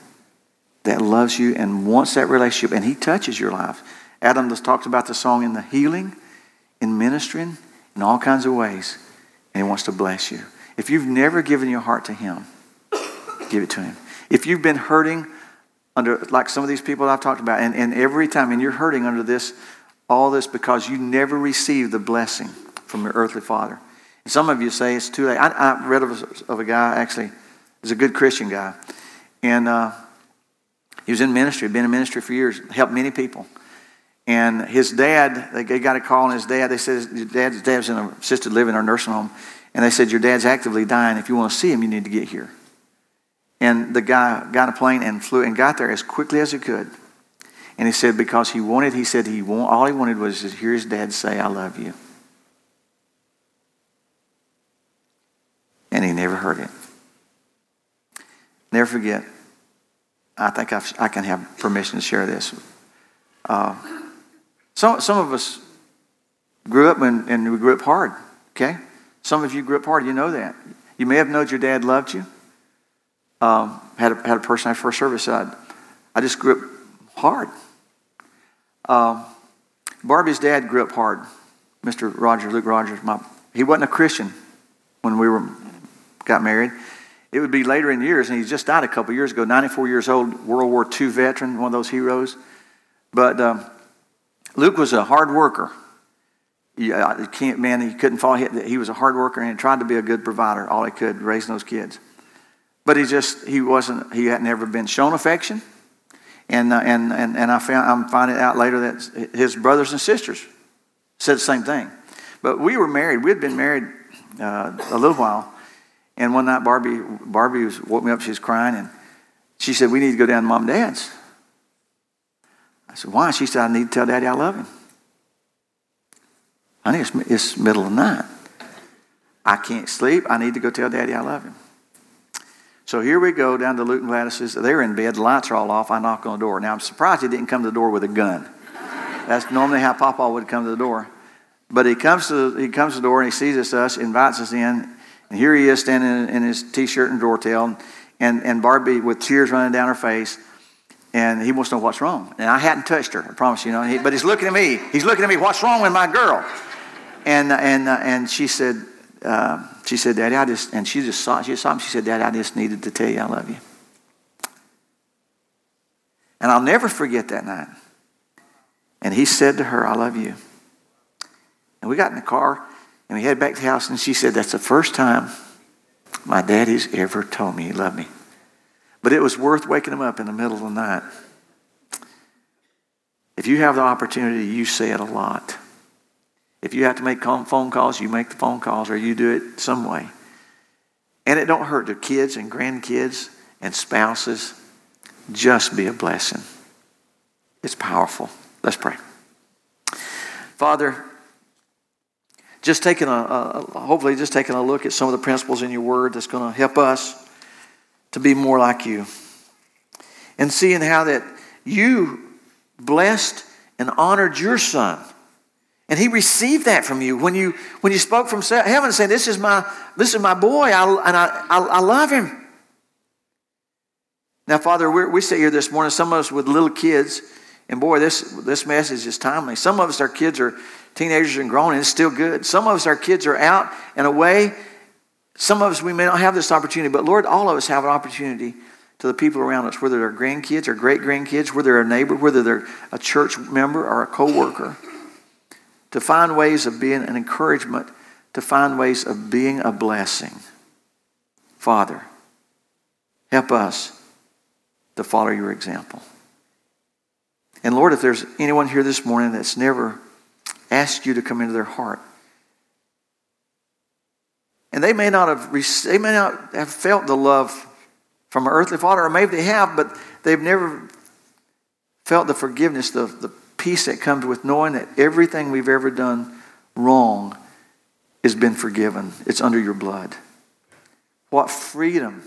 [0.83, 3.85] that loves you and wants that relationship, and He touches your life.
[4.21, 6.17] Adam just talked about the song in the healing,
[6.81, 7.57] in ministering,
[7.95, 8.99] in all kinds of ways,
[9.55, 10.41] and He wants to bless you.
[10.77, 12.47] If you've never given your heart to Him,
[13.55, 13.97] give it to Him.
[14.31, 15.27] If you've been hurting
[15.97, 18.73] under, like some of these people I've talked about, and, and every time, and you're
[18.73, 19.53] hurting under this,
[20.09, 22.49] all this because you never received the blessing
[22.87, 23.79] from your earthly father.
[24.25, 25.37] And some of you say it's too late.
[25.37, 27.31] I, I read of a, of a guy, actually,
[27.83, 28.75] he's a good Christian guy.
[29.43, 29.93] And uh,
[31.07, 33.47] he was in ministry, been in ministry for years, helped many people.
[34.27, 36.69] And his dad, they got a call on his dad.
[36.69, 39.31] They said his dad, his dad was in an assisted living or nursing home.
[39.75, 41.19] And they said, Your dad's actively dying.
[41.19, 42.51] If you want to see him, you need to get here.
[43.65, 46.59] And the guy got a plane and flew and got there as quickly as he
[46.59, 46.91] could.
[47.79, 50.51] And he said, because he wanted, he said he want, all he wanted was to
[50.51, 51.95] hear his dad say, I love you.
[55.91, 56.69] And he never heard it.
[58.71, 59.25] Never forget,
[60.37, 62.55] I think I've, i can have permission to share this.
[63.49, 63.75] Uh,
[64.75, 65.59] some, some of us
[66.69, 68.13] grew up and, and we grew up hard,
[68.51, 68.77] okay?
[69.23, 70.55] Some of you grew up hard, you know that.
[70.99, 72.27] You may have known your dad loved you
[73.45, 75.53] um, had, a, had a person at first service said,
[76.15, 77.49] I just grew up hard.
[78.89, 79.25] Um,
[80.03, 81.21] Barbie's dad grew up hard.
[81.85, 82.13] Mr.
[82.17, 83.21] Rogers, Luke Rogers, my,
[83.53, 84.33] he wasn't a Christian
[85.03, 85.47] when we were
[86.25, 86.71] got married.
[87.33, 89.89] It would be later in years, and he just died a couple years ago, 94
[89.89, 92.37] years old, World War II veteran, one of those heroes.
[93.13, 93.65] But um,
[94.57, 95.71] Luke was a hard worker.
[96.77, 98.37] He, uh, can't, man, he couldn't fall.
[98.37, 100.91] He, he was a hard worker and tried to be a good provider, all he
[100.91, 101.99] could, raising those kids.
[102.85, 105.63] But he just, he wasn't, he had never been shown affection.
[106.49, 110.01] And, uh, and, and, and I found, I'm finding out later that his brothers and
[110.01, 110.45] sisters
[111.19, 111.91] said the same thing.
[112.43, 113.25] But we were married.
[113.25, 113.85] We had been married
[114.39, 115.51] uh, a little while.
[116.17, 118.21] And one night Barbie, Barbie was, woke me up.
[118.21, 118.75] She was crying.
[118.75, 118.91] And
[119.59, 121.11] she said, we need to go down to mom and dad's.
[122.89, 123.31] I said, why?
[123.31, 124.67] She said, I need to tell daddy I love him.
[126.85, 128.25] Honey, it's, it's middle of the night.
[129.45, 130.25] I can't sleep.
[130.29, 131.55] I need to go tell daddy I love him.
[132.87, 134.55] So here we go down to Luke and Gladys's.
[134.55, 135.91] They're in bed, the lights are all off.
[135.91, 136.61] I knock on the door.
[136.61, 138.49] Now I'm surprised he didn't come to the door with a gun.
[139.27, 141.09] That's normally how Papa would come to the door.
[141.71, 144.39] But he comes to he comes to the door and he sees us, us invites
[144.39, 144.89] us in,
[145.31, 147.77] and here he is standing in, his t-shirt and door tail,
[148.21, 150.39] and, and Barbie with tears running down her face,
[151.15, 152.35] and he wants to know what's wrong.
[152.39, 153.83] And I hadn't touched her, I promise you, know.
[153.83, 154.79] He, but he's looking at me.
[154.93, 155.39] He's looking at me.
[155.39, 156.45] What's wrong with my girl?
[157.25, 158.77] And and and she said,
[159.25, 161.79] uh, she said, Daddy, I just, and she just saw, she saw him.
[161.79, 163.57] She said, Daddy, I just needed to tell you I love you.
[166.41, 167.69] And I'll never forget that night.
[169.01, 170.35] And he said to her, I love you.
[171.81, 172.65] And we got in the car
[173.09, 175.31] and we headed back to the house and she said, That's the first time
[176.25, 178.07] my daddy's ever told me he loved me.
[179.03, 181.03] But it was worth waking him up in the middle of the night.
[183.37, 185.59] If you have the opportunity, you say it a lot.
[186.65, 189.37] If you have to make phone calls, you make the phone calls or you do
[189.37, 190.09] it some way.
[191.27, 193.29] And it don't hurt the kids and grandkids
[193.61, 194.59] and spouses.
[195.31, 196.41] Just be a blessing.
[197.63, 198.31] It's powerful.
[198.63, 198.97] Let's pray.
[200.57, 201.05] Father,
[202.63, 205.71] just taking a, a, hopefully just taking a look at some of the principles in
[205.71, 207.29] your word that's going to help us
[208.13, 209.05] to be more like you.
[210.39, 211.25] And seeing how that
[211.67, 212.23] you
[212.81, 213.45] blessed
[213.79, 215.05] and honored your son
[215.89, 219.29] and he received that from you when you when you spoke from heaven saying, This
[219.29, 222.41] is my this is my boy, I, and I, I, I love him.
[224.47, 227.23] Now, Father, we sit here this morning, some of us with little kids,
[227.71, 229.57] and boy, this, this message is timely.
[229.57, 230.55] Some of us, our kids are
[230.95, 232.45] teenagers and grown, and it's still good.
[232.45, 234.53] Some of us, our kids are out and away.
[235.35, 237.85] Some of us, we may not have this opportunity, but Lord, all of us have
[237.85, 238.53] an opportunity
[238.99, 242.15] to the people around us, whether they're grandkids or great grandkids, whether they're a neighbor,
[242.15, 244.77] whether they're a church member or a co worker
[245.95, 247.89] to find ways of being an encouragement,
[248.33, 250.33] to find ways of being a blessing.
[251.57, 252.03] Father,
[253.31, 254.03] help us
[254.97, 256.03] to follow your example.
[257.63, 260.01] And Lord, if there's anyone here this morning that's never
[260.69, 262.01] asked you to come into their heart,
[264.73, 265.53] and they may not have
[265.85, 267.69] they may not have felt the love
[268.31, 270.89] from an earthly father, or maybe they have, but they've never
[272.05, 273.33] felt the forgiveness, the, the
[273.65, 276.39] peace that comes with knowing that everything we've ever done
[276.77, 277.35] wrong
[278.23, 279.11] has been forgiven.
[279.25, 280.15] It's under your blood.
[281.31, 282.23] What freedom.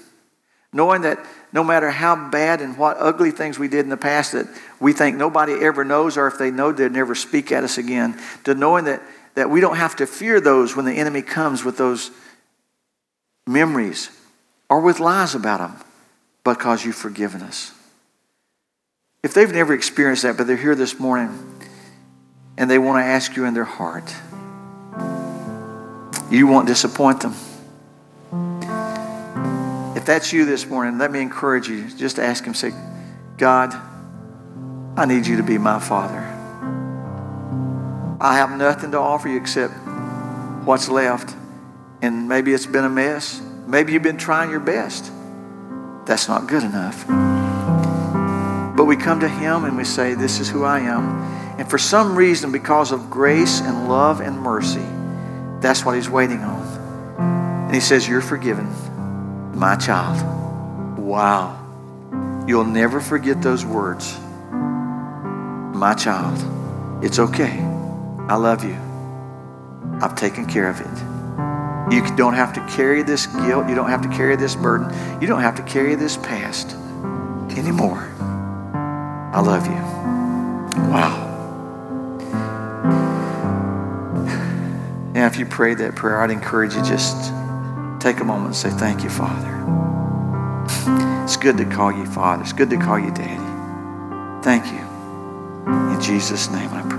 [0.74, 1.24] Knowing that
[1.54, 4.48] no matter how bad and what ugly things we did in the past that
[4.80, 8.20] we think nobody ever knows, or if they know, they'd never speak at us again,
[8.44, 9.04] to knowing that,
[9.36, 12.10] that we don't have to fear those when the enemy comes with those
[13.46, 14.10] memories
[14.72, 15.76] or with lies about them
[16.44, 17.77] because you've forgiven us.
[19.28, 21.38] If they've never experienced that, but they're here this morning
[22.58, 24.10] and they want to ask you in their heart,
[26.32, 27.34] you won't disappoint them.
[29.98, 31.90] If that's you this morning, let me encourage you.
[31.90, 32.72] Just ask Him, say,
[33.38, 33.74] God,
[34.96, 36.22] I need you to be my Father.
[38.22, 39.74] I have nothing to offer you except
[40.64, 41.36] what's left.
[42.02, 43.42] And maybe it's been a mess.
[43.68, 45.12] Maybe you've been trying your best.
[46.06, 47.27] That's not good enough.
[48.88, 51.22] We come to Him and we say, This is who I am.
[51.60, 54.86] And for some reason, because of grace and love and mercy,
[55.60, 56.66] that's what He's waiting on.
[57.66, 58.66] And He says, You're forgiven,
[59.54, 60.98] my child.
[60.98, 62.46] Wow.
[62.48, 64.18] You'll never forget those words.
[65.76, 67.60] My child, it's okay.
[68.30, 68.78] I love you.
[70.02, 71.94] I've taken care of it.
[71.94, 73.68] You don't have to carry this guilt.
[73.68, 74.90] You don't have to carry this burden.
[75.22, 76.72] You don't have to carry this past
[77.58, 78.14] anymore.
[79.38, 79.74] I love you.
[80.90, 81.14] Wow.
[85.14, 87.32] Now, if you prayed that prayer, I'd encourage you just
[88.02, 89.54] take a moment and say, Thank you, Father.
[91.24, 92.42] It's good to call you Father.
[92.42, 94.44] It's good to call you Daddy.
[94.44, 94.80] Thank you.
[95.94, 96.97] In Jesus' name I pray.